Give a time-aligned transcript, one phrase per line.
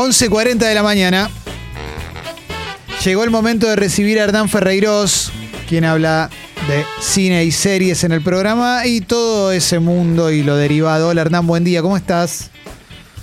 [0.00, 1.28] 11.40 de la mañana.
[3.04, 5.30] Llegó el momento de recibir a Hernán Ferreiros,
[5.68, 6.30] quien habla
[6.68, 11.08] de cine y series en el programa y todo ese mundo y lo derivado.
[11.08, 12.48] Hola Hernán, buen día, ¿cómo estás?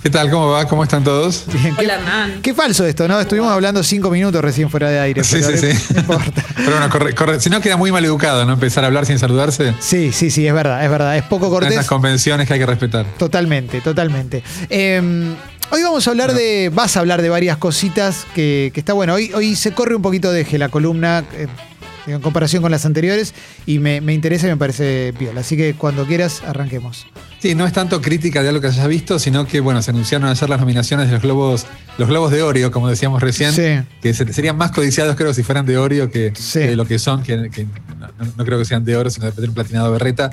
[0.04, 0.30] ¿Qué tal?
[0.30, 0.68] ¿Cómo va?
[0.68, 1.46] ¿Cómo están todos?
[1.52, 2.42] Bien, qué, Hola, Hernán.
[2.42, 3.18] qué falso esto, ¿no?
[3.20, 5.24] Estuvimos hablando cinco minutos recién fuera de aire.
[5.24, 5.94] Sí, pero sí, sí.
[5.94, 6.44] No importa.
[6.56, 8.52] Pero bueno, corre, corre- si no queda muy mal educado, ¿no?
[8.52, 9.74] Empezar a hablar sin saludarse.
[9.80, 11.16] Sí, sí, sí, es verdad, es verdad.
[11.16, 11.72] Es poco Son cortés.
[11.72, 13.04] Esas convenciones que hay que respetar.
[13.18, 14.44] Totalmente, totalmente.
[14.70, 15.34] Eh,
[15.70, 16.70] hoy vamos a hablar de.
[16.72, 19.14] Vas a hablar de varias cositas que, que está bueno.
[19.14, 21.46] Hoy, hoy se corre un poquito de eje la columna eh,
[22.06, 23.34] en comparación con las anteriores
[23.66, 25.40] y me, me interesa y me parece piola.
[25.40, 27.06] Así que cuando quieras, arranquemos.
[27.40, 30.28] Sí, no es tanto crítica de algo que hayas visto, sino que, bueno, se anunciaron
[30.28, 33.86] ayer las nominaciones de los globos, los globos de Oreo, como decíamos recién, Sí.
[34.02, 36.58] que se- serían más codiciados, creo, si fueran de Oreo que, Sí.
[36.60, 39.30] que lo que son, que, que no, no- no creo que sean de oro, sino
[39.30, 40.30] de un platinado berreta,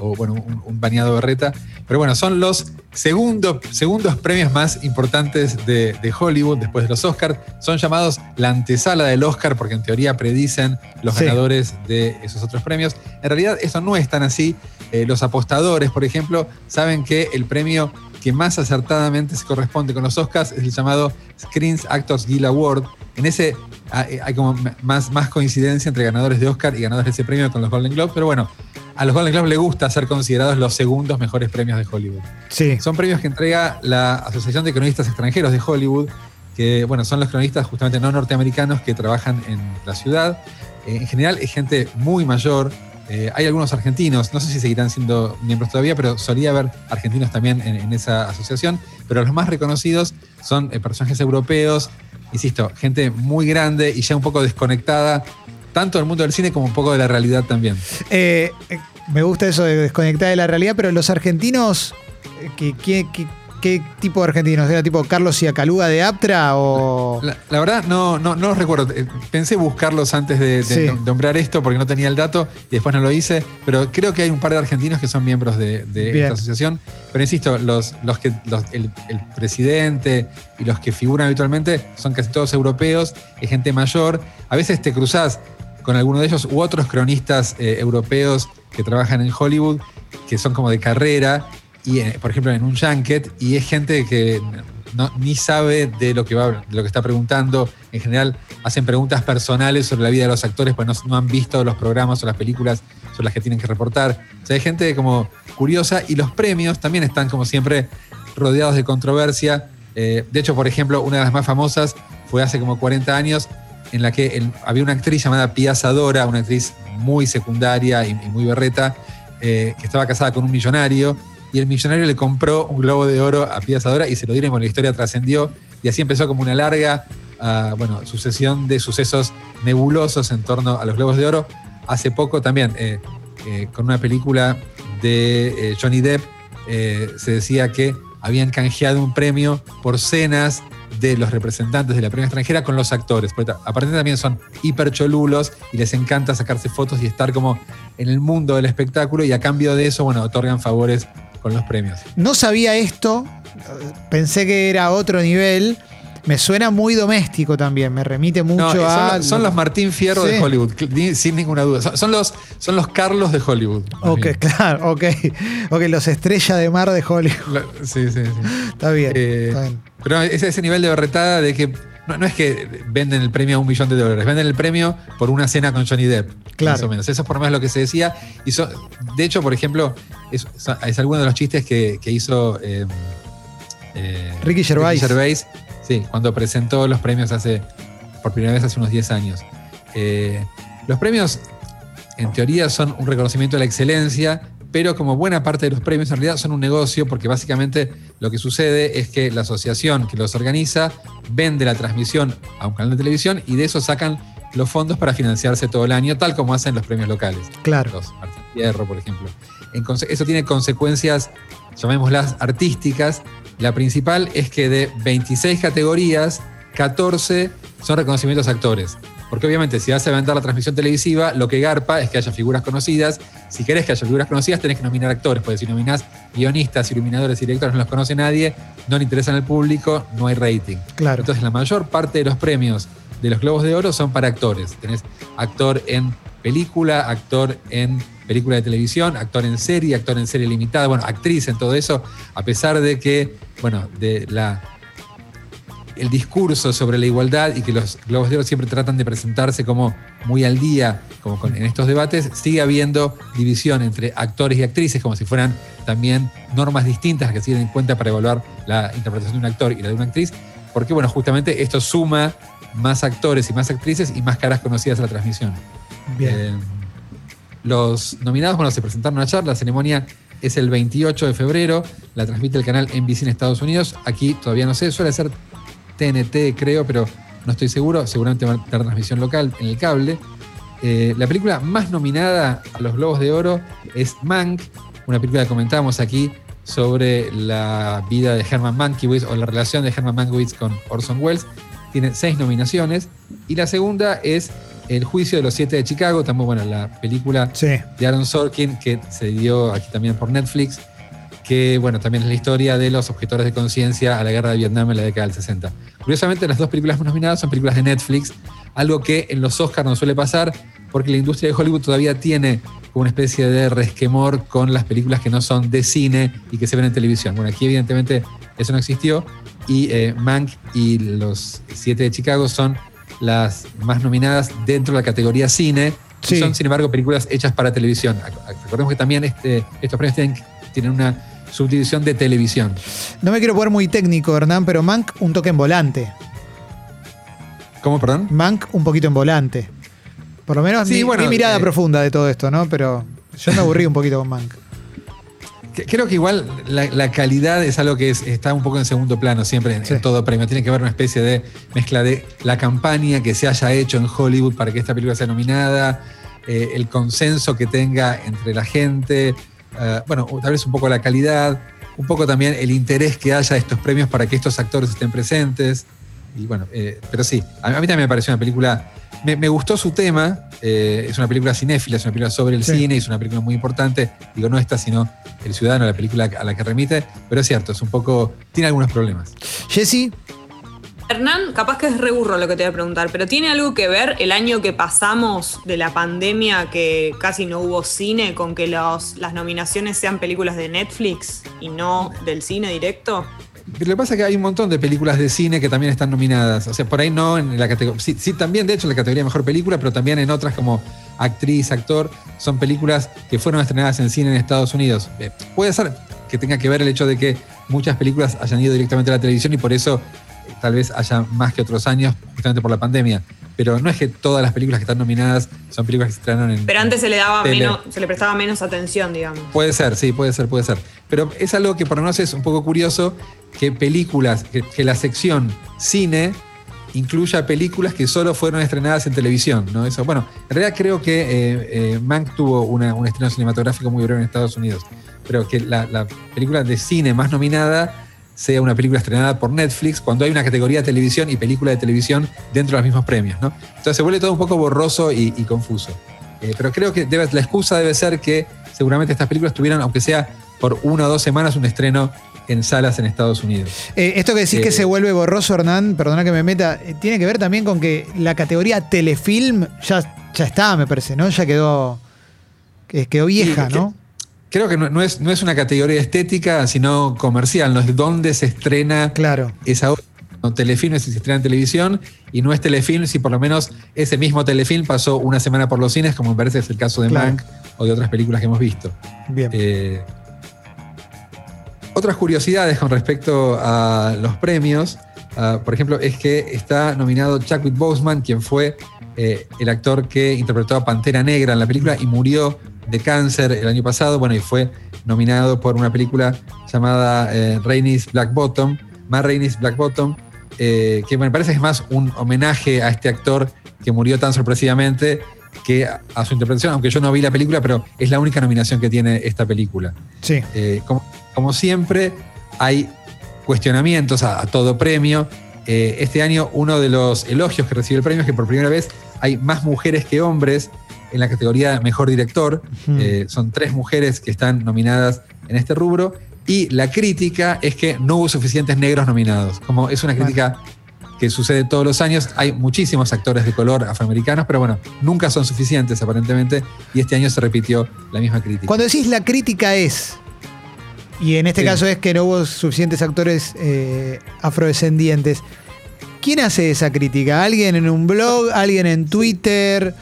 [0.00, 1.52] o bueno, un, un bañado berreta.
[1.86, 7.04] Pero bueno, son los segundo, segundos premios más importantes de, de Hollywood después de los
[7.04, 7.38] Oscars.
[7.60, 11.26] Son llamados la antesala del Oscar, porque en teoría predicen los Sí.
[11.26, 12.96] ganadores de esos otros premios.
[13.22, 14.56] En realidad, eso no es tan así.
[14.92, 20.02] Eh, los apostadores, por ejemplo, saben que el premio que más acertadamente se corresponde con
[20.02, 22.84] los Oscars es el llamado Screens Actors Guild Award.
[23.16, 23.56] En ese
[23.90, 27.24] ah, eh, hay como más, más coincidencia entre ganadores de Oscar y ganadores de ese
[27.24, 28.48] premio con los Golden Globes, pero bueno,
[28.96, 32.20] a los Golden Globes les gusta ser considerados los segundos mejores premios de Hollywood.
[32.48, 32.78] Sí.
[32.80, 36.08] Son premios que entrega la Asociación de Cronistas Extranjeros de Hollywood,
[36.56, 40.42] que bueno, son los cronistas justamente no norteamericanos que trabajan en la ciudad.
[40.86, 42.70] Eh, en general es gente muy mayor.
[43.08, 47.30] Eh, hay algunos argentinos, no sé si seguirán siendo miembros todavía, pero solía haber argentinos
[47.32, 48.78] también en, esa asociación.
[49.08, 51.90] Pero los más reconocidos son eh, personajes europeos,
[52.32, 55.24] insisto, gente muy grande y ya un poco desconectada,
[55.72, 57.76] tanto del mundo del cine como un poco de la realidad también.
[58.10, 58.52] Eh,
[59.12, 61.94] me gusta eso de desconectar de la realidad, pero los argentinos,
[62.42, 63.26] eh, ¿qué, qué, qué-
[63.60, 64.68] qué tipo de argentinos?
[64.70, 67.20] ¿Era tipo Carlos Iacaluga de Aptra o.?
[67.22, 68.92] La, la verdad, no, no, no los recuerdo.
[68.94, 70.86] Eh, Pensé buscarlos antes de, de Sí.
[71.04, 74.22] nombrar esto porque no tenía el dato y después no lo hice, pero creo que
[74.22, 76.80] hay un par de argentinos que son miembros de, de esta asociación.
[77.12, 80.28] Pero insisto, los, los que, los- el, el presidente
[80.58, 84.20] y los que figuran habitualmente son casi todos europeos, es gente mayor.
[84.48, 85.38] A veces te cruzás
[85.82, 89.80] con alguno de ellos u otros cronistas eh, europeos que trabajan en Hollywood,
[90.28, 91.46] que son como de carrera,
[91.84, 94.40] y eh, por ejemplo en un junket, y es gente que
[94.94, 97.68] no- ni sabe de lo, que va, de lo que está preguntando.
[97.92, 101.62] En general hacen preguntas personales sobre la vida de los actores, pues no, han visto
[101.64, 102.82] los programas o las películas
[103.12, 104.20] sobre las que tienen que reportar.
[104.42, 107.88] O sea, hay gente como curiosa y los premios también están como siempre
[108.36, 109.68] rodeados de controversia.
[109.94, 111.94] Eh, de hecho, por ejemplo, una de las más famosas
[112.28, 113.48] fue hace como 40 años,
[113.92, 118.28] en la que había una actriz llamada Pia Zadora, una actriz muy secundaria y, y
[118.28, 118.94] muy berreta,
[119.40, 121.16] eh, que estaba casada con un millonario,
[121.52, 124.32] y el millonario le compró un globo de oro a Pia Zadora y se lo
[124.32, 125.50] dieron y bueno, la historia trascendió,
[125.82, 127.06] y así empezó como una larga
[127.40, 129.32] ah, bueno, sucesión de sucesos
[129.64, 131.46] nebulosos en torno a los globos de oro.
[131.86, 133.00] Hace poco también, eh,
[133.46, 134.56] eh, con una película
[135.02, 136.22] de eh, Johnny Depp,
[136.68, 140.62] se decía que habían canjeado un premio por cenas
[141.00, 143.32] de los representantes de la premia extranjera con los actores.
[143.34, 147.58] Porque aparte también son hipercholulos y les encanta sacarse fotos y estar como
[147.98, 151.08] en el mundo del espectáculo y a cambio de eso, bueno, otorgan favores
[151.42, 151.98] con los premios.
[152.16, 153.26] No sabía esto,
[154.10, 155.78] pensé que era otro nivel.
[156.26, 159.16] Me suena muy doméstico también, me remite mucho No, a.
[159.16, 160.32] los- son los Martín Fierro Sí.
[160.32, 160.72] de Hollywood,
[161.14, 161.80] sin ninguna duda.
[161.80, 163.84] Son, son los, son los Carlos de Hollywood.
[164.02, 164.34] Ok, bien.
[164.38, 165.04] claro, ok.
[165.70, 167.48] Ok, los estrellas de mar de Hollywood.
[167.54, 168.30] La- sí, sí, sí.
[168.68, 169.12] Está bien.
[169.14, 169.80] Eh, está bien.
[170.02, 171.72] Pero es ese nivel de berretada de que
[172.10, 174.96] no, no es que venden el premio a un millón de dólares, venden el premio
[175.18, 176.30] por una cena con Johnny Depp.
[176.56, 176.74] Claro.
[176.74, 177.08] Más o menos.
[177.08, 178.14] Eso es por menos lo que se decía.
[178.44, 178.68] Y so-
[179.16, 179.94] de hecho, por ejemplo,
[180.30, 180.46] es,
[180.86, 182.84] es alguno de los chistes que, que hizo eh,
[183.94, 185.00] eh, Ricky Gervais.
[185.00, 185.46] Gervais,
[185.86, 187.62] sí, cuando presentó los premios hace
[188.22, 189.40] por primera vez hace unos 10 años.
[189.94, 190.44] Eh,
[190.86, 191.40] los premios,
[192.18, 194.42] en teoría, son un reconocimiento de la excelencia,
[194.72, 198.30] pero como buena parte de los premios en realidad son un negocio porque básicamente lo
[198.30, 200.92] que sucede es que la asociación que los organiza
[201.30, 204.18] vende la transmisión a un canal de televisión y de eso sacan
[204.54, 207.40] los fondos para financiarse todo el año, tal como hacen los premios locales.
[207.62, 207.90] Claro.
[207.92, 209.28] Los Martín Fierro, por ejemplo.
[210.08, 211.30] Eso tiene consecuencias,
[211.76, 213.22] llamémoslas artísticas,
[213.58, 216.40] La principal es que de 26 categorías,
[216.74, 217.50] 14
[217.82, 218.96] son reconocimientos a actores.
[219.30, 222.32] Porque obviamente si vas a levantar la transmisión televisiva, lo que garpa es que haya
[222.32, 223.20] figuras conocidas.
[223.48, 226.04] Si querés que haya figuras conocidas, tenés que nominar actores, porque si nominás
[226.34, 228.54] guionistas, iluminadores y directores, no los conoce nadie,
[228.88, 230.78] no le interesan al público, no hay rating.
[230.96, 231.22] Claro.
[231.22, 232.88] Entonces la mayor parte de los premios
[233.22, 234.72] de los Globos de Oro son para actores.
[234.80, 235.02] Tenés
[235.36, 236.12] actor en
[236.42, 241.48] película, actor en película de televisión, actor en serie, actor en serie limitada, bueno, actriz
[241.48, 242.02] en todo eso,
[242.34, 244.62] a pesar de que, bueno, de la
[246.00, 249.64] el discurso sobre la igualdad y que los Globos de Oro siempre tratan de presentarse
[249.64, 249.94] como
[250.24, 255.02] muy al día, como con- en estos debates, sigue habiendo división entre actores y actrices,
[255.02, 255.54] como si fueran
[255.86, 259.72] también normas distintas que se tienen en cuenta para evaluar la interpretación de un actor
[259.72, 260.32] y la de una actriz,
[260.72, 262.32] porque bueno, justamente esto suma
[262.74, 265.52] más actores y más actrices y más caras conocidas a la transmisión.
[266.18, 266.34] Bien.
[266.34, 266.52] Eh,
[267.62, 269.52] los nominados, bueno, se presentaron a la charla.
[269.52, 270.06] La ceremonia
[270.40, 271.82] es el 28 de febrero.
[272.14, 273.96] La transmite el canal NBC en Estados Unidos.
[274.06, 275.30] Aquí todavía no sé, suele ser
[276.00, 277.06] TNT, creo, pero
[277.44, 278.06] no estoy seguro.
[278.06, 280.18] Seguramente va a tener transmisión local en el cable.
[280.82, 283.60] Eh, la película más nominada a los Globos de Oro
[283.94, 284.62] es Mank,
[285.06, 286.32] una película que comentábamos aquí
[286.64, 291.46] sobre la vida de Herman Mankiewicz o la relación de Herman Mankiewicz con Orson Welles.
[291.92, 293.08] Tiene seis nominaciones.
[293.48, 294.50] Y la segunda es
[294.88, 297.68] El juicio de los siete de Chicago, también, bueno, la película Sí.
[297.98, 300.80] de Aaron Sorkin, que se dio aquí también por Netflix,
[301.50, 304.58] que bueno, también es la historia de los objetores de conciencia a la guerra de
[304.58, 305.72] Vietnam en la década del 60.
[306.00, 308.32] Curiosamente, las dos películas más nominadas son películas de Netflix,
[308.76, 310.52] algo que en los Oscars no suele pasar,
[310.92, 312.60] porque la industria de Hollywood todavía tiene
[312.92, 316.68] como una especie de resquemor con las películas que no son de cine y que
[316.68, 317.34] se ven en televisión.
[317.34, 318.22] Bueno, aquí evidentemente
[318.56, 319.26] eso no existió,
[319.66, 322.76] y eh, Mank y los siete de Chicago son
[323.20, 325.92] las más nominadas dentro de la categoría cine,
[326.22, 326.38] Sí.
[326.38, 328.16] son, sin embargo, películas hechas para televisión.
[328.66, 330.36] Recordemos que también este- estos premios tienen,
[330.72, 332.74] tienen una subdivisión de televisión.
[333.22, 336.12] No me quiero poner muy técnico, Hernán, pero Mank un toque en volante.
[337.82, 338.28] ¿Cómo, perdón?
[338.30, 339.68] Mank un poquito en volante.
[340.44, 342.68] Por lo menos Sí, mi, bueno, mi mirada eh, profunda de todo esto, ¿no?
[342.68, 343.04] Pero
[343.38, 344.52] yo me aburrí un poquito con Mank.
[345.86, 349.18] Creo que igual la, la calidad es algo que es- está un poco en segundo
[349.20, 349.94] plano siempre en, Sí.
[349.94, 350.46] en todo premio.
[350.46, 351.42] Tiene que haber una especie de
[351.74, 355.28] mezcla de la campaña que se haya hecho en Hollywood para que esta película sea
[355.28, 356.02] nominada,
[356.46, 359.34] eh, el consenso que tenga entre la gente,
[359.78, 361.60] eh, bueno, tal vez un poco la calidad,
[361.96, 365.10] un poco también el interés que haya de estos premios para que estos actores estén
[365.10, 365.86] presentes.
[366.36, 368.92] Y bueno, eh, pero sí, a, a mí también me pareció una película.
[369.24, 372.64] Me, me gustó su tema, eh, es una película cinéfila, es una película sobre el
[372.64, 372.78] Sí.
[372.78, 374.10] cine, es una película muy importante.
[374.34, 375.10] Digo, no esta, sino
[375.44, 378.32] El Ciudadano, la película a la que remite, pero es cierto, es un poco.
[378.52, 379.32] tiene algunos problemas.
[379.68, 380.10] Jesse,
[381.10, 383.74] Hernán, capaz que es re burro lo que te voy a preguntar, pero ¿tiene algo
[383.74, 388.54] que ver el año que pasamos de la pandemia que casi no hubo cine con
[388.54, 393.26] que las nominaciones sean películas de Netflix y no del cine directo?
[393.66, 396.10] Lo que pasa es que hay un montón de películas de cine que también están
[396.10, 396.68] nominadas.
[396.68, 398.00] O sea, por ahí no en la categoría.
[398.00, 400.80] Sí, sí, también, de hecho, en la categoría Mejor Película, pero también en otras como
[401.18, 402.08] actriz, actor.
[402.38, 405.10] Son películas que fueron estrenadas en cine en Estados Unidos.
[405.18, 405.92] Eh, puede ser
[406.28, 407.36] que tenga que ver el hecho de que
[407.68, 410.00] muchas películas hayan ido directamente a la televisión y por eso
[410.60, 413.22] tal vez haya más que otros años, justamente por la pandemia.
[413.56, 416.50] Pero no es que todas las películas que están nominadas son películas que se estrenaron
[416.52, 416.64] en.
[416.64, 417.58] Pero antes se le daba Tele.
[417.66, 419.40] menos, se le prestaba menos atención, digamos.
[419.52, 420.78] Puede ser, sí, puede ser, puede ser.
[421.10, 423.14] Pero es algo que por lo menos es un poco curioso
[423.58, 426.32] que películas, que, que la sección cine
[426.94, 429.84] incluya películas que solo fueron estrenadas en televisión, ¿no?
[429.86, 434.02] Eso, bueno, en realidad creo que eh, eh, Mank tuvo una- un estreno cinematográfico muy
[434.04, 434.82] breve en Estados Unidos,
[435.26, 440.00] pero que la, la película de cine más nominada sea una película estrenada por Netflix
[440.00, 443.40] cuando hay una categoría de televisión y película de televisión dentro de los mismos premios,
[443.40, 443.52] ¿no?
[443.76, 445.90] Entonces se vuelve todo un poco borroso y, y confuso.
[446.40, 450.00] Eh, pero creo que debe- la excusa debe ser que seguramente estas películas tuvieran, aunque
[450.00, 452.10] sea por una o dos semanas, un estreno
[452.48, 453.70] en salas en Estados Unidos.
[453.94, 456.94] eh, esto que decís Eh, que se vuelve borroso, Hernán, perdona que me meta, eh,
[457.00, 460.02] tiene que ver también con que la categoría telefilm ya,
[460.34, 461.28] ya está, me parece, ¿no?
[461.28, 461.98] Ya quedó,
[462.88, 463.94] que- quedó vieja, que- ¿no?
[464.50, 468.34] Creo que no, no es, no es una categoría estética, sino comercial, no es dónde
[468.34, 469.52] se estrena Claro.
[469.64, 470.02] esa obra.
[470.42, 472.00] No, telefilm es si se estrena en televisión
[472.32, 475.78] y no es telefilm si por lo menos ese mismo telefilm pasó una semana por
[475.78, 477.26] los cines, como me parece es el caso de Claro.
[477.26, 477.42] Mank
[477.76, 478.90] o de otras películas que hemos visto.
[479.28, 479.50] Bien.
[479.52, 480.00] Eh,
[481.94, 484.98] otras curiosidades con respecto a los premios,
[485.36, 488.76] ah, por ejemplo, es que está nominado Chadwick Boseman, quien fue
[489.16, 492.58] eh, el actor que interpretó a Pantera Negra en la película y murió
[492.88, 494.70] de cáncer el año pasado, bueno, y fue
[495.04, 496.36] nominado por una película
[496.72, 498.76] llamada eh, Rainey's Black Bottom,
[499.08, 500.16] más Rainey's Black Bottom,
[500.58, 503.50] eh, que me parece que es más un homenaje a este actor
[503.84, 505.20] que murió tan sorpresivamente
[505.64, 508.40] que a, a su interpretación, aunque yo no vi la película, pero es la única
[508.40, 509.94] nominación que tiene esta película.
[510.20, 510.42] Sí.
[510.54, 512.12] Eh, como, como siempre,
[512.58, 512.88] hay
[513.46, 515.28] cuestionamientos a, a todo premio.
[515.66, 518.68] Eh, este año uno de los elogios que recibió el premio es que por primera
[518.68, 518.88] vez
[519.20, 520.70] hay más mujeres que hombres
[521.12, 522.62] en la categoría Mejor Director.
[522.88, 526.14] Eh, son tres mujeres que están nominadas en este rubro.
[526.46, 529.60] Y la crítica es que no hubo suficientes negros nominados.
[529.60, 530.56] Como es una crítica
[531.20, 535.44] que sucede todos los años, hay muchísimos actores de color afroamericanos, pero bueno, nunca son
[535.44, 536.64] suficientes aparentemente.
[536.94, 538.66] Y este año se repitió la misma crítica.
[538.66, 540.14] Cuando decís la crítica es,
[541.20, 541.66] y en este Sí.
[541.66, 545.42] caso es que no hubo suficientes actores eh, afrodescendientes,
[546.22, 547.44] ¿quién hace esa crítica?
[547.44, 548.46] ¿Alguien en un blog?
[548.54, 549.94] ¿Alguien en Twitter?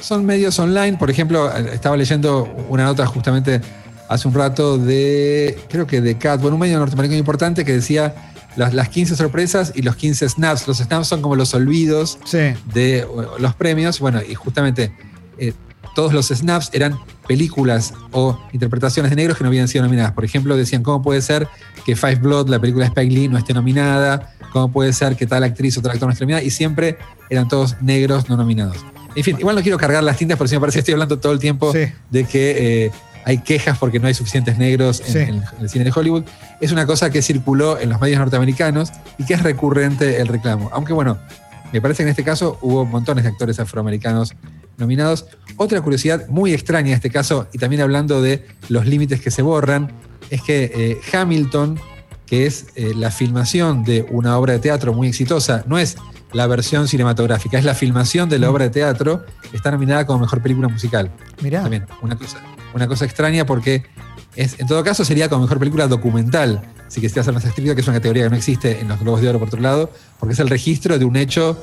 [0.00, 3.60] Son medios online, por ejemplo, estaba leyendo una nota justamente
[4.08, 8.14] hace un rato de, creo que de Cat, bueno, un medio norteamericano importante que decía
[8.56, 10.66] las, las 15 sorpresas y los 15 snaps.
[10.68, 12.54] Los snaps son como los olvidos Sí.
[12.72, 13.06] de
[13.38, 13.98] los premios.
[14.00, 14.92] Bueno, y justamente
[15.38, 15.52] eh,
[15.94, 20.12] todos los snaps eran películas o interpretaciones de negros que no habían sido nominadas.
[20.12, 21.48] Por ejemplo, decían, ¿cómo puede ser
[21.84, 24.32] que Five Blood, la película de Spike Lee, no esté nominada?
[24.52, 26.42] ¿Cómo puede ser que tal actriz o tal actor no esté nominada?
[26.44, 26.96] Y siempre
[27.28, 28.76] eran todos negros no nominados.
[29.16, 31.18] En fin, igual no quiero cargar las tintas, porque si me parece que estoy hablando
[31.18, 31.86] todo el tiempo Sí.
[32.10, 32.90] de que eh,
[33.24, 35.18] hay quejas porque no hay suficientes negros en, Sí.
[35.18, 36.24] en el cine de Hollywood.
[36.60, 40.70] Es una cosa que circuló en los medios norteamericanos y que es recurrente el reclamo.
[40.72, 41.18] Aunque bueno,
[41.72, 44.34] me parece que en este caso hubo montones de actores afroamericanos
[44.76, 45.26] nominados.
[45.56, 49.42] Otra curiosidad muy extraña en este caso, y también hablando de los límites que se
[49.42, 49.90] borran,
[50.30, 51.80] es que eh, Hamilton,
[52.26, 55.96] que es eh, la filmación de una obra de teatro muy exitosa, no es
[56.36, 59.24] la versión cinematográfica, es la filmación de la obra de teatro,
[59.54, 61.10] está nominada como mejor película musical.
[61.40, 61.62] Mirá.
[61.62, 62.40] También, una cosa,
[62.74, 63.86] una cosa extraña porque
[64.36, 67.80] es, en todo caso sería como mejor película documental, si quisiera ser más estricto, que
[67.80, 69.90] es una categoría que no existe en los Globos de Oro por otro lado,
[70.20, 71.58] porque es el registro de un hecho,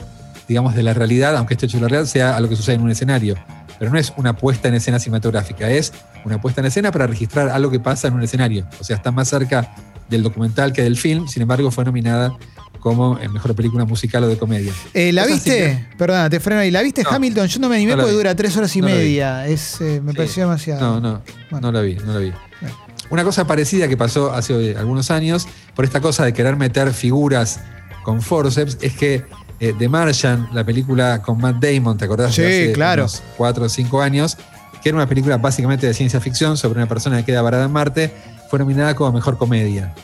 [0.48, 2.82] digamos, de la realidad, aunque este hecho de la realidad sea algo que sucede en
[2.82, 3.36] un escenario.
[3.78, 5.94] Pero no es una puesta en escena cinematográfica, es
[6.26, 8.66] una puesta en escena para registrar algo que pasa en un escenario.
[8.80, 9.76] O sea, está más cerca
[10.14, 12.36] del documental que del film, sin embargo fue nominada
[12.80, 14.74] como en mejor película musical o de comedia.
[14.94, 15.72] Eh, ¿La viste?
[15.72, 16.70] así Perdona, te freno ahí.
[16.72, 17.12] ¿La viste No.
[17.12, 17.48] Hamilton?
[17.48, 18.18] Yo no me animé No porque vi.
[18.18, 19.48] dura tres horas y No media.
[19.48, 20.18] Es, eh, me Sí.
[20.18, 20.82] pareció demasiado.
[20.82, 21.72] No, no, Bueno.
[21.72, 22.34] no la vi, no la vi.
[22.62, 22.76] Bueno.
[23.10, 26.92] Una cosa parecida que pasó hace eh, algunos años, por esta cosa de querer meter
[26.94, 27.62] figuras
[28.04, 29.24] con forceps, es que
[29.62, 32.36] eh, The Martian, la película con Matt Damon, ¿te acordás?
[32.36, 33.04] Sí, de hace claro.
[33.04, 34.36] unos cuatro o cinco años,
[34.82, 37.72] que era una película básicamente de ciencia ficción sobre una persona que queda varada en
[37.72, 38.12] Marte,
[38.54, 39.96] fue nominada como mejor comedia.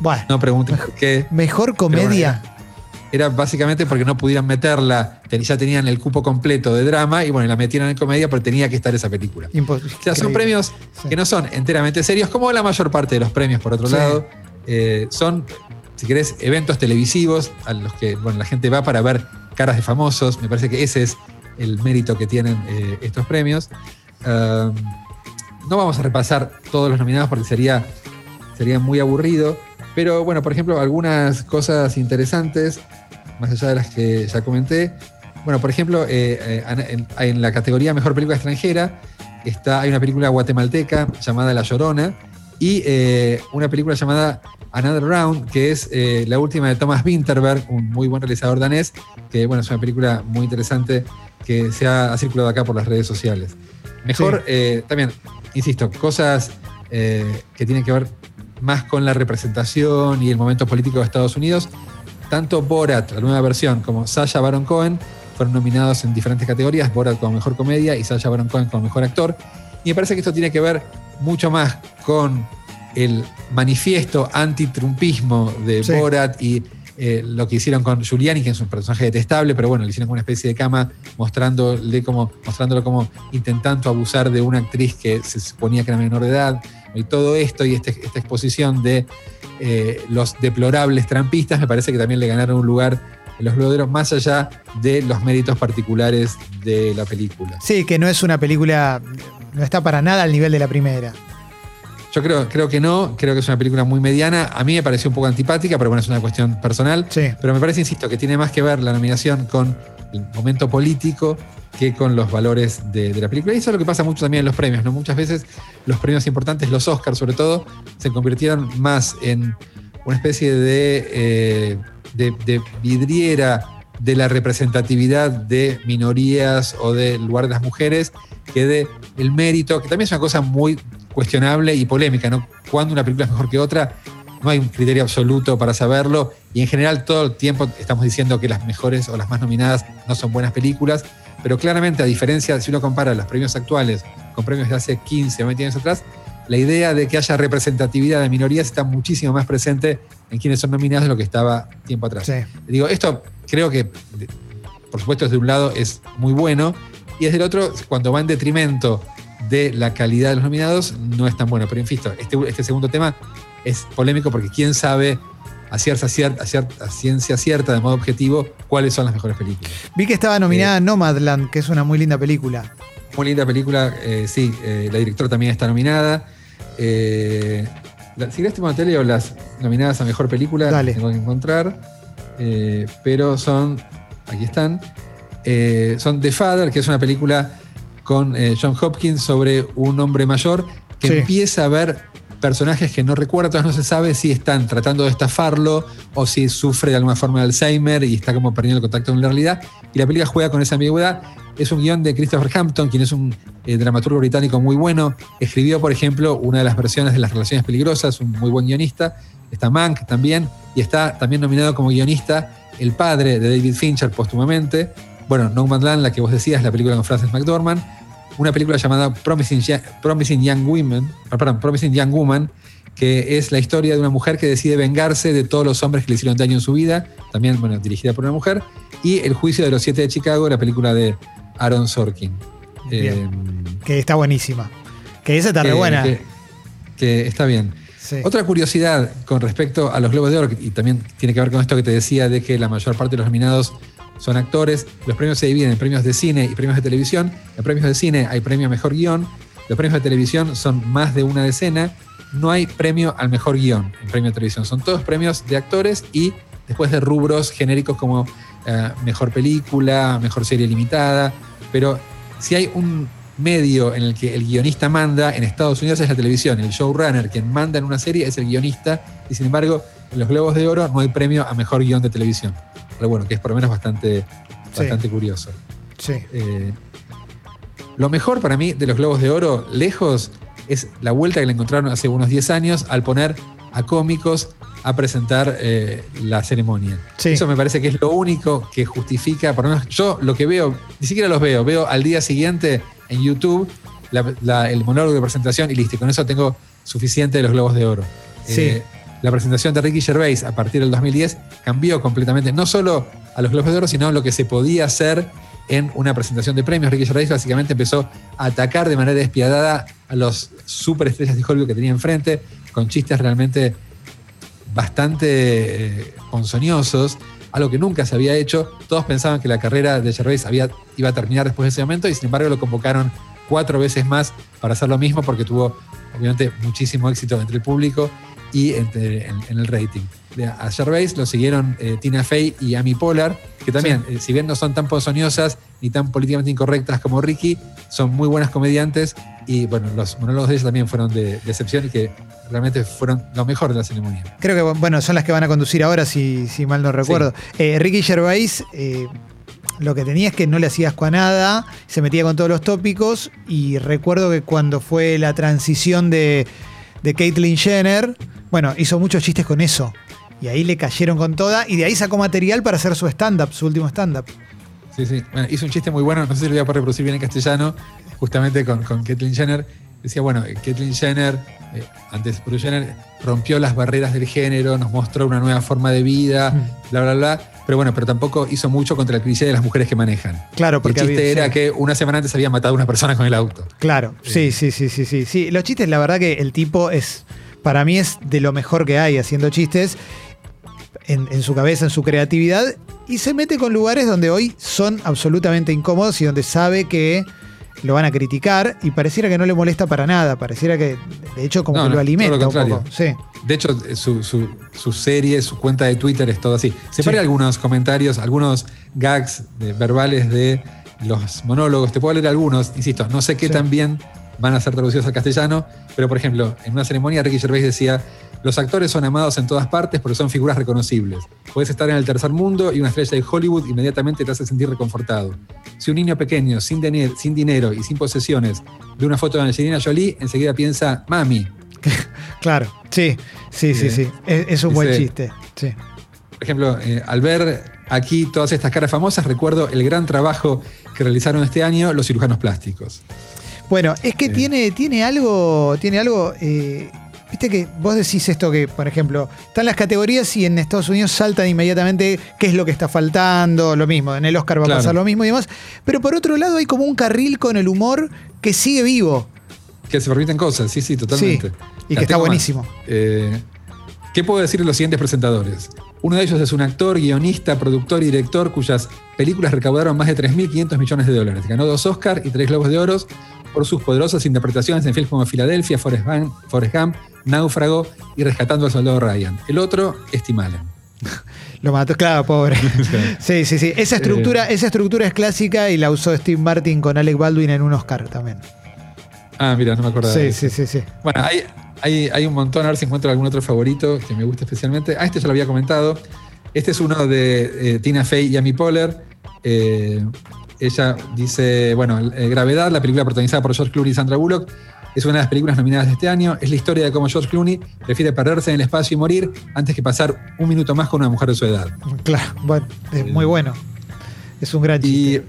[0.00, 1.24] Bueno, No pregunten por qué.
[1.30, 2.42] mejor comedia.
[3.12, 7.46] Era básicamente porque no pudieran meterla, ya tenían el cupo completo de drama y bueno,
[7.46, 9.48] la metieron en comedia porque tenía que estar esa película.
[9.52, 11.08] Impos- O sea, son premios Sí.
[11.10, 13.94] que no son enteramente serios, como la mayor parte de los premios, por otro Sí.
[13.94, 14.26] lado.
[14.66, 15.44] Eh, son,
[15.94, 19.24] si querés, eventos televisivos a los que bueno, la gente va para ver
[19.54, 20.42] caras de famosos.
[20.42, 21.16] Me parece que ese es
[21.56, 23.70] el mérito que tienen eh, estos premios.
[24.26, 24.74] Um,
[25.68, 27.84] no vamos a repasar todos los nominados porque sería,
[28.56, 29.56] sería muy aburrido.
[29.94, 32.80] Pero bueno, por ejemplo, algunas cosas interesantes,
[33.40, 34.92] más allá de las que ya comenté.
[35.44, 39.00] Bueno, por ejemplo, eh, eh, en, en la categoría Mejor Película Extranjera
[39.44, 42.14] está, hay una película guatemalteca llamada La Llorona
[42.58, 44.40] y eh, una película llamada
[44.72, 48.92] Another Round, que es eh, la última de Thomas Winterberg, un muy buen realizador danés,
[49.30, 51.04] que bueno, es una película muy interesante
[51.44, 53.56] que se ha, ha circulado acá por las redes sociales.
[54.04, 54.44] Mejor,
[54.86, 55.10] también,
[55.56, 56.50] insisto, cosas
[56.90, 58.06] eh, que tienen que ver
[58.60, 61.68] más con la representación y el momento político de Estados Unidos.
[62.30, 64.98] Tanto Borat, la nueva versión, como Sasha Baron Cohen
[65.36, 69.04] fueron nominados en diferentes categorías, Borat como mejor comedia y Sasha Baron Cohen como mejor
[69.04, 69.36] actor.
[69.84, 70.82] Y me parece que esto tiene que ver
[71.20, 72.46] mucho más con
[72.94, 75.92] el manifiesto antitrumpismo de Sí.
[75.92, 76.62] Borat y
[76.98, 80.10] eh, lo que hicieron con Giuliani, que es un personaje detestable, pero bueno, le hicieron
[80.10, 85.40] una especie de cama mostrándole como, mostrándolo como intentando abusar de una actriz que se
[85.40, 86.60] suponía que era menor de edad.
[86.94, 89.04] Y todo esto y este- esta exposición de
[89.60, 93.00] eh, los deplorables trampistas me parece que también le ganaron un lugar
[93.38, 94.48] en los gloderos más allá
[94.80, 97.58] de los méritos particulares de la película.
[97.62, 99.02] Sí, que no es una película,
[99.52, 101.12] no está para nada al nivel de la primera.
[102.16, 104.46] Yo creo, creo que no, creo que es una película muy mediana.
[104.54, 107.04] A mí me pareció un poco antipática, pero bueno, es una cuestión personal.
[107.10, 107.28] Sí.
[107.38, 109.76] Pero me parece, insisto, que tiene más que ver la nominación con
[110.14, 111.36] el momento político
[111.78, 113.52] que con los valores de, de la película.
[113.52, 114.92] Y eso es lo que pasa mucho también en los premios, ¿no?
[114.92, 115.44] Muchas veces
[115.84, 117.66] los premios importantes, los Oscars sobre todo,
[117.98, 119.54] se convirtieron más en
[120.06, 121.78] una especie de, eh,
[122.14, 128.14] de, de vidriera de la representatividad de minorías o del lugar de las mujeres
[128.54, 130.78] que de el mérito, que también es una cosa muy
[131.16, 132.46] cuestionable y polémica, ¿no?
[132.70, 133.94] Cuando una película es mejor que otra,
[134.42, 138.38] no hay un criterio absoluto para saberlo y en general todo el tiempo estamos diciendo
[138.38, 141.06] que las mejores o las más nominadas no son buenas películas,
[141.42, 144.04] pero claramente a diferencia, si uno compara los premios actuales
[144.34, 146.02] con premios de hace 15 o 20 años atrás,
[146.48, 149.98] la idea de que haya representatividad de minorías está muchísimo más presente
[150.30, 152.26] en quienes son nominados de lo que estaba tiempo atrás.
[152.26, 152.34] Sí.
[152.68, 153.86] Digo, esto creo que,
[154.90, 156.74] por supuesto, desde un lado es muy bueno,
[157.18, 159.02] y desde el otro, cuando va en detrimento
[159.48, 161.66] de la calidad de los nominados, no es tan bueno.
[161.68, 163.14] Pero insisto, este, este segundo tema
[163.64, 165.18] es polémico porque quién sabe
[165.70, 166.36] a cierta, cier-
[166.80, 169.70] a ciencia cierta, de modo objetivo, cuáles son las mejores películas.
[169.96, 172.72] Vi que estaba nominada Nomadland, que es una muy linda película.
[173.16, 176.26] Muy linda película, eh, sí, eh, la directora también está nominada.
[176.78, 177.66] Eh,
[178.16, 180.94] la- si querés te te leo las nominadas a mejor película, Dale.
[180.94, 181.80] tengo que encontrar.
[182.38, 183.80] Eh, pero son,
[184.26, 184.78] aquí están,
[185.44, 187.58] eh, son The Father, que es una película
[188.06, 190.64] con eh, John Hopkins sobre un hombre mayor
[191.00, 191.14] que Sí.
[191.18, 191.98] empieza a ver
[192.40, 195.84] personajes que no recuerda, todavía no se sabe si están tratando de estafarlo
[196.14, 199.20] o si sufre de alguna forma de Alzheimer y está como perdiendo el contacto con
[199.20, 199.60] la realidad.
[199.92, 201.22] Y la película juega con esa ambigüedad.
[201.58, 203.34] Es un guion de Christopher Hampton, quien es un
[203.64, 205.14] eh, dramaturgo británico muy bueno.
[205.40, 209.16] Escribió, por ejemplo, una de las versiones de Las Relaciones Peligrosas, un muy buen guionista.
[209.50, 214.92] Está Mank también, y está también nominado como guionista el padre de David Fincher póstumamente.
[215.28, 217.82] Bueno, No Man's Land, la que vos decías, la película con Frances McDormand.
[218.38, 219.60] Una película llamada Promising,
[220.42, 222.50] Young Women, ah, perdón, Promising Young Woman,
[222.94, 226.10] que es la historia de una mujer que decide vengarse de todos los hombres que
[226.12, 228.62] le hicieron daño en su vida, también bueno, dirigida por una mujer,
[229.02, 231.16] y El juicio de los siete de Chicago, la película de
[231.58, 232.32] Aaron Sorkin.
[232.90, 233.28] Eh,
[233.84, 234.70] Que está buenísima.
[235.24, 236.02] Que esa está re que- buena.
[236.02, 236.20] Que,
[236.96, 237.74] que está bien.
[237.98, 238.16] Sí.
[238.22, 241.60] Otra curiosidad con respecto a los Globos de Oro, y también tiene que ver con
[241.60, 243.72] esto que te decía de que la mayor parte de los nominados
[244.18, 244.86] son actores.
[245.06, 247.32] Los premios se dividen en premios de cine y premios de televisión.
[247.56, 249.26] En premios de cine hay premio mejor guion.
[249.68, 251.92] Los premios de televisión son más de una decena.
[252.32, 254.64] No hay premio al mejor guion en premio de televisión.
[254.64, 256.32] Son todos premios de actores y
[256.66, 258.26] después de rubros genéricos como
[258.66, 261.32] eh, mejor película, mejor serie limitada.
[261.72, 261.98] Pero
[262.38, 263.08] si hay un
[263.38, 266.58] medio en el que el guionista manda en Estados Unidos es la televisión.
[266.60, 269.02] El showrunner, quien manda en una serie, es el guionista.
[269.28, 269.82] Y sin embargo,
[270.12, 272.54] en los Globos de Oro no hay premio a mejor guion de televisión.
[272.98, 274.24] Pero bueno, que es por lo menos bastante,
[274.72, 274.78] Sí.
[274.80, 275.50] bastante curioso.
[275.98, 276.14] Sí.
[276.32, 276.72] Eh,
[277.96, 280.30] lo mejor para mí de los Globos de Oro, lejos,
[280.68, 283.36] es la vuelta que le encontraron hace unos 10 años al poner
[283.72, 284.48] a cómicos
[284.82, 286.98] a presentar eh, la ceremonia.
[287.16, 287.30] Sí.
[287.30, 290.46] Eso me parece que es lo único que justifica, por lo menos yo lo que
[290.46, 293.68] veo, ni siquiera los veo, veo al día siguiente en YouTube
[294.12, 297.74] la- la- el monólogo de presentación y listo, con eso tengo suficiente de los Globos
[297.74, 298.04] de Oro.
[298.46, 298.60] Sí.
[298.60, 298.82] Eh,
[299.22, 303.50] la presentación de Ricky Gervais a partir del 2010 cambió completamente, no solo a los
[303.50, 305.28] Globos de Oro, sino lo que se podía hacer
[305.68, 306.92] en una presentación de premios.
[306.92, 311.74] Ricky Gervais básicamente empezó a atacar de manera despiadada a los superestrellas de Hollywood que
[311.74, 313.74] tenía enfrente, con chistes realmente
[314.74, 315.26] bastante
[316.00, 317.18] eh, ponzoñosos,
[317.52, 318.70] algo que nunca se había hecho.
[318.88, 320.46] Todos pensaban que la carrera de Gervais
[320.96, 323.10] iba a terminar después de ese momento y sin embargo lo convocaron
[323.48, 325.76] cuatro veces más para hacer lo mismo porque tuvo
[326.16, 328.10] obviamente muchísimo éxito entre el público
[328.56, 330.00] y entre- en, en el rating.
[330.58, 334.46] A Gervais lo siguieron eh, Tina Fey y Amy Poehler, que también, eh, si bien
[334.46, 337.56] no son tan ponzoñosas ni tan políticamente incorrectas como Ricky,
[337.90, 339.14] son muy buenas comediantes
[339.46, 342.10] y bueno, los monólogos de ellos también fueron de, de excepción y que
[342.50, 344.22] realmente fueron lo mejor de la ceremonia.
[344.40, 347.32] Creo que, bueno, son las que van a conducir ahora, si, si mal no recuerdo.
[347.58, 348.62] Eh, Ricky Gervais,
[349.78, 352.48] lo que tenía es que no le hacía asco a nada, se metía con todos
[352.48, 356.46] los tópicos, y recuerdo que cuando fue la transición de,
[357.02, 358.16] de Caitlyn Jenner,
[358.50, 359.92] bueno, hizo muchos chistes con eso.
[360.40, 363.52] Y ahí le cayeron con toda, y de ahí sacó material para hacer su stand-up,
[363.52, 364.26] su último stand-up.
[364.94, 365.22] Sí, sí.
[365.32, 367.20] Bueno, hizo un chiste muy bueno, no sé si lo voy a reproducir bien en
[367.20, 367.74] castellano,
[368.18, 369.66] justamente con, con Caitlyn Jenner.
[370.06, 371.36] Decía, bueno, Caitlyn Jenner,
[371.74, 376.04] eh, antes Bruce Jenner, rompió las barreras del género, nos mostró una nueva forma de
[376.04, 376.90] vida, Mm.
[376.92, 377.40] bla, bla, bla.
[377.66, 380.40] Pero bueno, pero tampoco hizo mucho contra el cliché de las mujeres que manejan.
[380.54, 381.50] Claro, el porque chiste había- era sí.
[381.50, 383.66] que una semana antes había matado a una persona con el auto.
[383.80, 385.50] Claro, sí, sí, sí, sí, sí, sí.
[385.50, 387.24] Los chistes, la verdad que el tipo es,
[387.64, 389.98] para mí es de lo mejor que hay haciendo chistes
[391.08, 392.64] en, en su cabeza, en su creatividad,
[393.08, 397.24] y se mete con lugares donde hoy son absolutamente incómodos y donde sabe que
[397.82, 400.96] lo van a criticar y pareciera que no le molesta para nada, pareciera que
[401.36, 402.84] de hecho como No, que no, lo alimenta lo un poco.
[402.90, 403.04] Sí,
[403.46, 406.72] De hecho, su, su- su serie, su cuenta de Twitter es todo así.
[406.90, 407.20] Separé Sí.
[407.20, 410.62] algunos comentarios, algunos gags de- verbales de
[411.04, 411.92] los monólogos.
[411.92, 413.52] Te puedo leer algunos, insisto, no sé qué Sí.
[413.52, 413.98] tan bien
[414.38, 418.02] van a ser traducidos al castellano, pero por ejemplo, en una ceremonia Ricky Gervais decía,
[418.42, 421.24] los actores son amados en todas partes porque son figuras reconocibles.
[421.52, 424.68] Puedes estar en el tercer mundo y una estrella de Hollywood inmediatamente te hace sentir
[424.68, 425.34] reconfortado.
[425.78, 426.80] Si un niño pequeño, sin,
[427.16, 428.62] sin dinero y sin posesiones,
[428.98, 431.46] ve una foto de Angelina Jolie, enseguida piensa, mami,
[432.40, 433.16] claro, sí,
[433.50, 434.04] sí, sí, Sí.
[434.04, 434.10] sí.
[434.26, 435.30] Es, es un buen chiste.
[435.54, 435.74] Sí.
[436.30, 440.62] Por ejemplo, eh, al ver aquí todas estas caras famosas, recuerdo el gran trabajo
[440.96, 443.02] que realizaron este año los cirujanos plásticos.
[443.68, 446.32] Bueno, es que tiene, tiene algo, tiene algo.
[446.40, 446.90] eh,
[447.28, 451.10] Viste que vos decís esto que, por ejemplo, están las categorías y en Estados Unidos
[451.10, 454.78] saltan inmediatamente qué es lo que está faltando, lo mismo, en el Oscar va Claro.
[454.78, 455.48] a pasar lo mismo y demás.
[455.84, 459.26] Pero por otro lado hay como un carril con el humor que sigue vivo.
[459.90, 461.48] Que se permiten cosas, sí, sí, totalmente.
[461.48, 461.54] Sí,
[461.88, 462.64] y que está buenísimo.
[462.86, 463.40] Eh,
[464.14, 465.68] ¿Qué puedo decir de los siguientes presentadores?
[466.06, 470.16] Uno de ellos es un actor, guionista, productor y director cuyas películas recaudaron más de
[470.16, 471.48] 3.500 millones de dólares.
[471.48, 472.96] Ganó dos Oscars y tres Globos de Oro
[473.52, 478.66] por sus poderosas interpretaciones en filmes como Filadelfia, Forrest Gump, Forrest Gump, Náufrago y Rescatando
[478.66, 479.36] al Soldado Ryan.
[479.48, 480.60] El otro es Tim Allen.
[481.62, 482.56] Lo mató, claro, pobre.
[483.18, 483.72] Sí, sí, sí.
[483.76, 484.54] Esa estructura, Eh.
[484.54, 488.08] esa estructura es clásica y la usó Steve Martin con Alec Baldwin en un Oscar
[488.08, 488.38] también.
[489.38, 490.14] Ah, mira, no me acordaba.
[490.14, 490.54] de Sí, eso.
[490.56, 490.84] sí, sí, sí.
[491.02, 491.42] Bueno, hay,
[491.82, 494.96] hay, hay un montón, a ver si encuentro algún otro favorito que me guste especialmente.
[494.98, 495.98] Ah, este ya lo había comentado.
[496.54, 499.04] Este es uno de eh, Tina Fey y Amy Poehler.
[499.44, 500.04] Eh,
[500.58, 504.50] ella dice, bueno, eh, Gravedad, la película protagonizada por George Clooney y Sandra Bullock,
[504.94, 506.38] es una de las películas nominadas de este año.
[506.40, 509.74] Es la historia de cómo George Clooney prefiere perderse en el espacio y morir antes
[509.76, 511.68] que pasar un minuto más con una mujer de su edad.
[512.02, 513.52] Claro, bueno, es muy bueno.
[514.40, 514.82] Es un gran Y,
[515.18, 515.24] chiste.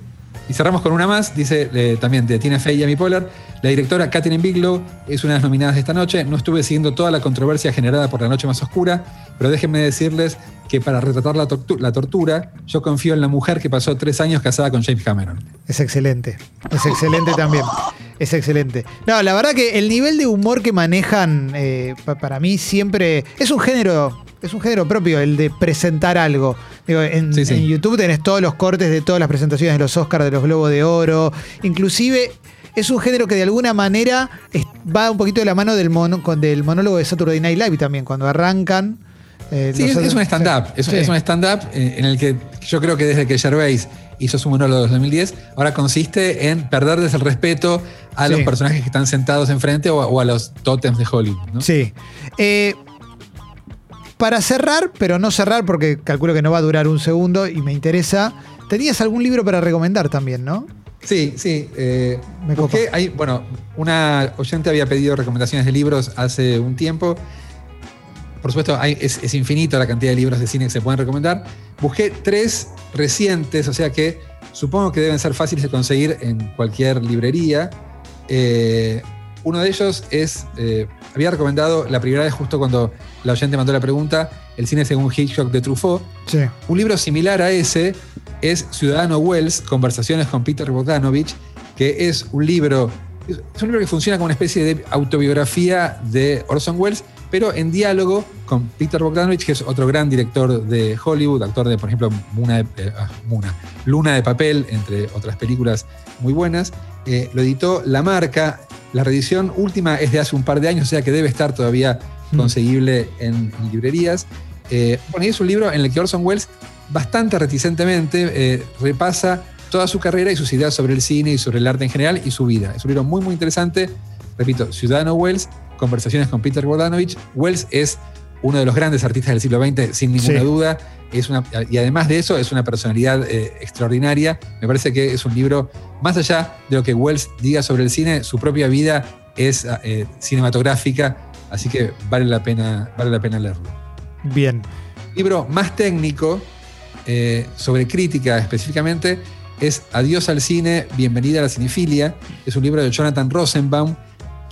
[0.47, 3.27] y cerramos con una más, dice eh, también de Tina Fey y Amy Poehler.
[3.63, 6.23] La directora Catherine Bigelow es una de las nominadas de esta noche.
[6.23, 9.03] No estuve siguiendo toda la controversia generada por La Noche Más Oscura,
[9.37, 10.37] pero déjenme decirles
[10.69, 14.21] que para retratar la, tortu- la tortura, yo confío en la mujer que pasó tres
[14.21, 15.39] años casada con James Cameron.
[15.67, 16.37] Es excelente.
[16.69, 17.63] Es excelente también.
[18.19, 18.85] Es excelente.
[19.05, 23.25] No, la verdad que el nivel de humor que manejan, eh, pa- para mí siempre.
[23.39, 24.23] Es un género.
[24.39, 26.55] Es un género propio, el de presentar algo.
[26.85, 27.55] Digo, en, Sí, sí.
[27.55, 30.43] en YouTube tenés todos los cortes de todas las presentaciones de los Oscars, de los
[30.43, 31.33] Globos de Oro.
[31.63, 32.31] Inclusive
[32.79, 34.29] es un género que de alguna manera
[34.95, 38.05] va un poquito de la mano del, mono- del monólogo de Saturday Night Live también,
[38.05, 38.97] cuando arrancan.
[39.51, 40.73] eh, Sí, es, un stand-up.
[40.75, 40.95] Es, Sí.
[40.97, 42.35] es un stand-up eh, en el que
[42.67, 43.87] yo creo que desde que Gervais
[44.19, 47.81] hizo su monólogo de 2010, ahora consiste en perderles el respeto
[48.15, 51.37] a los personajes que están sentados enfrente o, a- o a los tótems de Hollywood.
[51.53, 51.61] ¿no?
[51.61, 51.93] Sí.
[52.37, 52.73] Eh,
[54.17, 57.61] para cerrar, pero no cerrar porque calculo que no va a durar un segundo y
[57.61, 58.33] me interesa,
[58.69, 60.65] tenías algún libro para recomendar también, ¿no?
[61.07, 61.69] Sí, sí.
[61.77, 63.43] eh, Me busqué, hay, bueno,
[63.77, 67.15] una oyente había pedido recomendaciones de libros hace un tiempo.
[68.41, 70.97] Por supuesto, hay- es, es infinito la cantidad de libros de cine que se pueden
[70.97, 71.45] recomendar.
[71.81, 74.19] Busqué tres recientes, o sea que
[74.51, 77.69] supongo que deben ser fáciles de conseguir en cualquier librería.
[78.27, 79.01] Eh,
[79.45, 82.91] uno de ellos es, eh, había recomendado la primera vez justo cuando
[83.23, 86.01] la oyente mandó la pregunta, El cine según Hitchcock de Truffaut.
[86.25, 86.39] Sí.
[86.67, 87.95] Un libro similar a ese
[88.41, 91.33] es Ciudadano Wells, Conversaciones con Peter Bogdanovich,
[91.75, 92.89] que es un libro,
[93.27, 97.71] es un libro que funciona como una especie de autobiografía de Orson Welles, pero en
[97.71, 102.09] diálogo con Peter Bogdanovich, que es otro gran director de Hollywood, actor de, por ejemplo,
[102.33, 103.53] Muna de- eh, ah, Muna,
[103.85, 105.85] Luna de Papel, entre otras películas
[106.19, 106.71] muy buenas.
[107.05, 108.61] Eh, lo editó La Marca.
[108.93, 111.53] La reedición última es de hace un par de años, o sea que debe estar
[111.53, 111.99] todavía
[112.31, 112.37] Mm.
[112.37, 114.25] conseguible en, en librerías.
[114.69, 116.47] Eh, bueno, y es un libro en el que Orson Welles,
[116.89, 121.57] bastante reticentemente, eh, repasa toda su carrera y sus ideas sobre el cine y sobre
[121.59, 122.73] el arte en general y su vida.
[122.75, 123.89] Es un libro muy, muy interesante.
[124.37, 127.17] Repito, Ciudadano Wells, Conversaciones con Peter Bogdanovich.
[127.35, 127.97] Wells es
[128.41, 130.45] uno de los grandes artistas del siglo XX, sin ninguna Sí.
[130.45, 130.77] duda.
[131.11, 134.39] Es una, y además de eso, es una personalidad eh, extraordinaria.
[134.61, 137.89] Me parece que es un libro, más allá de lo que Wells diga sobre el
[137.89, 139.05] cine, su propia vida
[139.37, 141.17] es eh, cinematográfica,
[141.49, 143.86] así que vale la pena, vale la pena leerlo
[144.33, 144.61] Bien.
[145.15, 146.39] libro más técnico,
[147.05, 149.19] eh, sobre crítica específicamente,
[149.59, 152.15] es Adiós al cine, bienvenida a la cinefilia.
[152.45, 153.95] Es un libro de Jonathan Rosenbaum,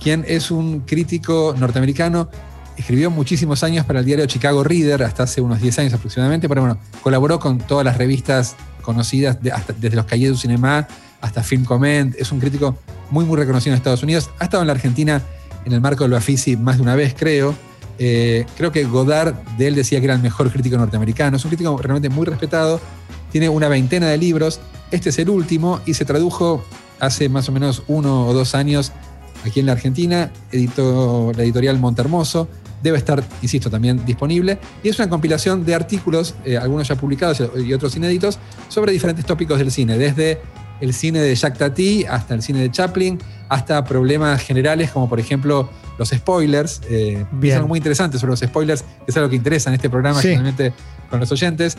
[0.02, 2.28] quien es un crítico norteamericano.
[2.76, 6.62] Escribió muchísimos años para el diario Chicago Reader, hasta hace unos 10 años aproximadamente, pero
[6.62, 10.86] bueno, colaboró con todas las revistas conocidas, de- hasta- desde los Cahiers du Cinema
[11.20, 12.14] hasta Film Comment.
[12.18, 12.76] Es un crítico
[13.10, 14.30] muy, muy reconocido en Estados Unidos.
[14.40, 15.22] Ha estado en la Argentina
[15.64, 17.54] en el marco del Bafisi más de una vez, creo.
[17.98, 21.36] Eh, creo que Godard de él decía que era el mejor crítico norteamericano.
[21.36, 22.80] Es un crítico realmente muy respetado.
[23.30, 24.60] Tiene una veintena de libros.
[24.90, 26.64] Este es el último y se tradujo
[27.00, 28.92] hace más o menos uno o dos años
[29.44, 30.30] aquí en la Argentina.
[30.52, 32.48] Editó la editorial Montermoso.
[32.82, 34.58] Debe estar, insisto, también disponible.
[34.82, 39.24] Y es una compilación de artículos, eh, algunos ya publicados y otros inéditos, sobre diferentes
[39.24, 40.40] tópicos del cine, desde
[40.80, 45.20] el cine de Jacques Tati hasta el cine de Chaplin, hasta problemas generales como por
[45.20, 46.80] ejemplo los spoilers.
[46.88, 47.56] Eh, Bien.
[47.56, 50.28] Algo muy interesante sobre los spoilers, que es algo que interesa en este programa Sí.
[50.28, 50.72] generalmente
[51.10, 51.76] con los oyentes.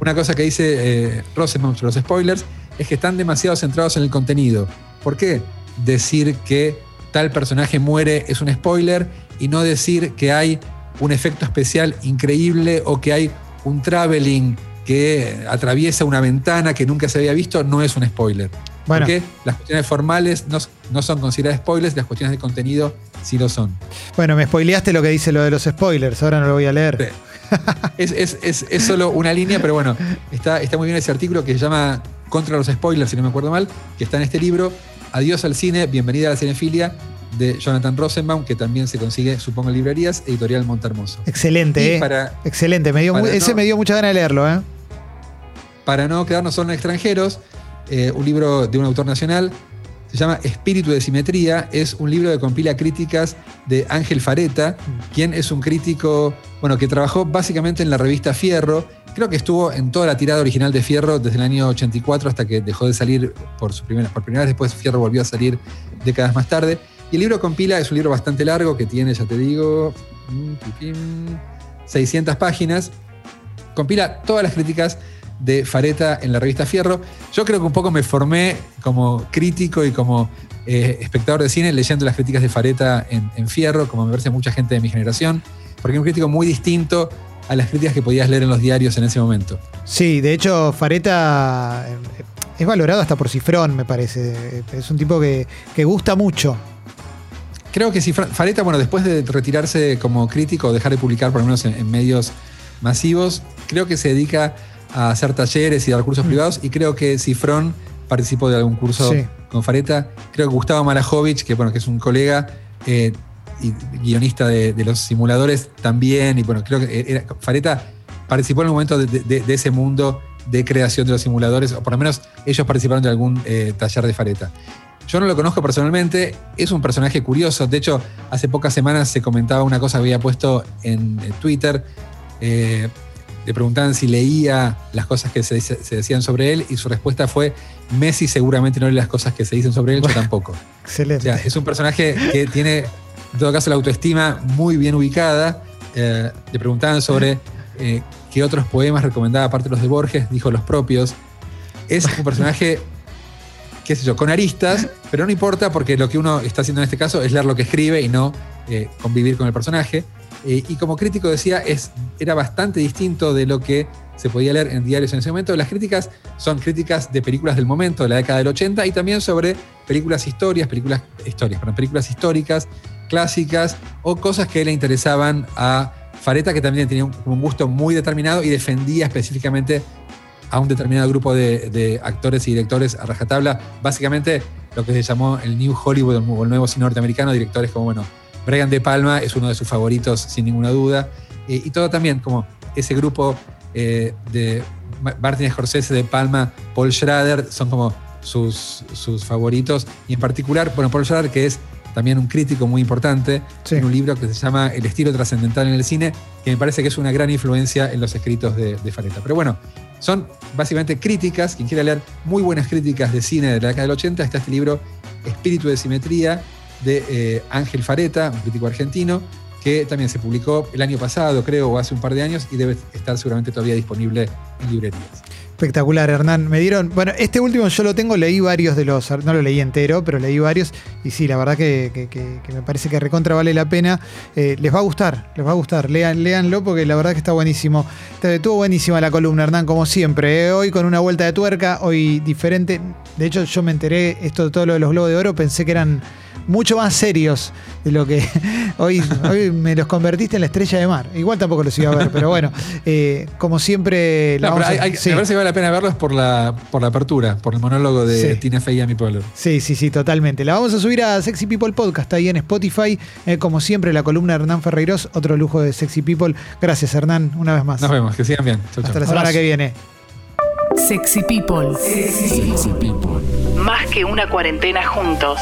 [0.00, 2.44] Una cosa que dice eh, Rosenbaum sobre los spoilers
[2.78, 4.66] es que están demasiado centrados en el contenido.
[5.04, 5.42] ¿Por qué
[5.84, 6.78] decir que
[7.12, 10.58] tal personaje muere es un spoiler y no decir que hay
[11.00, 13.30] un efecto especial increíble o que hay
[13.64, 17.62] un traveling que atraviesa una ventana que nunca se había visto?
[17.64, 18.50] No es un spoiler.
[18.86, 19.06] Bueno.
[19.06, 20.58] Porque las cuestiones formales no,
[20.90, 23.76] no son consideradas spoilers, las cuestiones de contenido sí lo son.
[24.16, 26.72] Bueno, me spoileaste lo que dice lo de los spoilers, ahora no lo voy a
[26.72, 26.96] leer.
[26.98, 27.56] Sí.
[27.98, 29.96] Es, es- es- es solo una línea, pero bueno,
[30.32, 33.28] está, está muy bien ese artículo que se llama Contra los spoilers, si no me
[33.28, 34.72] acuerdo mal, que está en este libro,
[35.12, 36.94] Adiós al cine, bienvenida a la cinefilia,
[37.38, 41.20] de Jonathan Rosenbaum, que también se consigue, supongo, en librerías, editorial Montermoso.
[41.26, 42.00] Excelente, eh.
[42.00, 44.60] para, Excelente, me dio para mu- ese me dio mucha ganas de leerlo, ¿eh?
[45.84, 47.38] para no quedarnos solo en extranjeros,
[47.88, 49.50] eh, un libro de un autor nacional,
[50.10, 54.76] se llama Espíritu de Simetría, es un libro que compila críticas de Ángel Fareta,
[55.14, 59.72] quien es un crítico, bueno, que trabajó básicamente en la revista Fierro, creo que estuvo
[59.72, 62.94] en toda la tirada original de Fierro desde el año 84 hasta que dejó de
[62.94, 65.58] salir por, su primera, por primera vez, después Fierro volvió a salir
[66.04, 66.78] décadas más tarde.
[67.10, 69.92] Y el libro compila, es un libro bastante largo que tiene, ya te digo,
[70.28, 70.96] mm, pipim,
[71.86, 72.92] 600 páginas,
[73.74, 74.98] compila todas las críticas
[75.40, 77.00] de Fareta en la revista Fierro.
[77.32, 80.30] Yo creo que un poco me formé como crítico y como
[80.66, 84.52] eh, espectador de cine leyendo las críticas de Fareta en, Fierro, como me parece mucha
[84.52, 85.42] gente de mi generación,
[85.82, 87.08] porque es un crítico muy distinto
[87.48, 89.58] a las críticas que podías leer en los diarios en ese momento.
[89.84, 92.22] Sí, de hecho, Fareta eh,
[92.58, 94.62] es valorado hasta por Cifrón, me parece.
[94.72, 96.56] Es un tipo que gusta mucho.
[97.72, 101.46] Creo que si Fareta, bueno, después de retirarse como crítico, dejar de publicar por lo
[101.46, 102.32] menos en, en medios
[102.80, 104.56] masivos, creo que se dedica
[104.92, 107.74] a hacer talleres y dar cursos privados y creo que Cifrón
[108.08, 109.24] participó de algún curso Sí.
[109.50, 110.08] con Fareta.
[110.32, 112.48] Creo que Gustavo Malajovic, que bueno, que es un colega
[112.86, 113.12] eh,
[113.62, 117.82] y guionista de, de los simuladores también, y bueno, creo que era- Fareta
[118.28, 121.82] participó en el momento de, de- de ese mundo de creación de los simuladores, o
[121.82, 124.50] por lo menos ellos participaron de algún eh, taller de Fareta.
[125.08, 127.66] Yo no lo conozco personalmente, es un personaje curioso.
[127.66, 131.84] De hecho, hace pocas semanas se comentaba una cosa que había puesto en Twitter.
[132.40, 132.88] eh,
[133.46, 137.54] le preguntaban si leía las cosas que se, decían sobre él y su respuesta fue,
[137.98, 140.52] Messi seguramente no lee las cosas que se dicen sobre él, yo tampoco.
[140.84, 141.22] O Excelente.
[141.22, 142.78] sea, es un personaje que tiene,
[143.32, 145.62] en todo caso, la autoestima muy bien ubicada.
[145.94, 147.38] Eh, le preguntaban sobre
[147.78, 151.14] eh, qué otros poemas recomendaba, aparte de los de Borges, dijo los propios.
[151.88, 152.80] Es un personaje,
[153.84, 156.84] qué sé yo, con aristas, pero no importa porque lo que uno está haciendo en
[156.84, 158.32] este caso es leer lo que escribe y no
[158.68, 160.04] eh, convivir con el personaje.
[160.46, 164.68] Eh, y como crítico decía, es, era bastante distinto de lo que se podía leer
[164.68, 165.54] en diarios en ese momento.
[165.56, 169.20] Las críticas son críticas de películas del momento, de la década del 80, y también
[169.20, 172.68] sobre películas historias, películas, historias, perdón, películas históricas,
[173.08, 177.94] clásicas, o cosas que le interesaban a Fareta, que también tenía un, un gusto muy
[177.94, 179.82] determinado y defendía específicamente
[180.50, 183.60] a un determinado grupo de, de actores y directores a rajatabla.
[183.82, 184.42] Básicamente
[184.76, 188.04] lo que se llamó el New Hollywood o el nuevo cine norteamericano, directores como, bueno,
[188.46, 191.08] Brian De Palma es uno de sus favoritos sin ninguna duda.
[191.48, 193.36] Eh, y todo también como ese grupo
[193.74, 194.62] eh, de
[195.02, 199.86] Ma- Martin Scorsese, De Palma, Paul Schrader, son como sus, sus favoritos.
[200.08, 201.58] Y en particular, bueno, Paul Schrader, que es
[201.94, 203.74] también un crítico muy importante, Sí.
[203.76, 206.12] en un libro que se llama El estilo trascendental en el cine,
[206.44, 209.20] que me parece que es una gran influencia en los escritos de, de Fareta.
[209.22, 209.56] Pero bueno,
[210.00, 213.92] son básicamente críticas, quien quiera leer muy buenas críticas de cine de la década del
[213.92, 214.80] 80, está este libro
[215.24, 216.42] Espíritu de Simetría
[216.84, 219.22] de eh, Ángel Fareta, un crítico argentino,
[219.62, 222.56] que también se publicó el año pasado, creo, o hace un par de años, y
[222.56, 224.28] debe estar seguramente todavía disponible
[224.62, 225.22] en librerías.
[225.60, 226.48] Espectacular, Hernán.
[226.48, 226.88] Me dieron.
[226.94, 229.10] Bueno, este último yo lo tengo, leí varios de los.
[229.10, 230.72] No lo leí entero, pero leí varios.
[231.04, 232.08] Y sí, la verdad que,
[232.50, 234.00] me parece que recontra vale la pena.
[234.34, 235.90] Eh, les va a gustar, les va a gustar.
[235.90, 237.84] Lean, léanlo porque la verdad que está buenísimo.
[238.22, 240.46] Estuvo buenísima la columna, Hernán, como siempre.
[240.46, 240.52] ¿eh?
[240.52, 242.80] Hoy con una vuelta de tuerca, hoy diferente.
[243.18, 245.66] De hecho, yo me enteré esto de todo lo de los globos de oro, pensé
[245.66, 246.00] que eran
[246.50, 247.52] mucho más serios
[247.84, 248.22] de lo que
[248.78, 251.06] hoy, hoy me los convertiste en la estrella de mar.
[251.14, 252.52] Igual tampoco los iba a ver, pero bueno,
[252.84, 254.38] eh, como siempre.
[254.40, 255.10] la No, pero a- hay- sí.
[255.10, 258.04] Me parece que vale la pena verlos por la, por la apertura, por el monólogo
[258.04, 258.40] de Sí.
[258.40, 259.22] Tina Fey y Amy Poehler.
[259.34, 260.44] Sí, sí, sí, totalmente.
[260.44, 262.98] La vamos a subir a Sexy People Podcast ahí en Spotify.
[263.26, 266.34] Eh, como siempre, la columna de Hernán Ferreiros, otro lujo de Sexy People.
[266.60, 267.80] Gracias, Hernán, una vez más.
[267.80, 268.58] Nos vemos, que sigan bien.
[268.74, 268.84] Chau, chau.
[268.86, 269.38] Hasta la semana Abrazo.
[269.38, 269.72] que viene.
[270.88, 271.76] Sexy People.
[271.78, 273.20] Sexy People.
[273.56, 275.38] Más que una cuarentena juntos.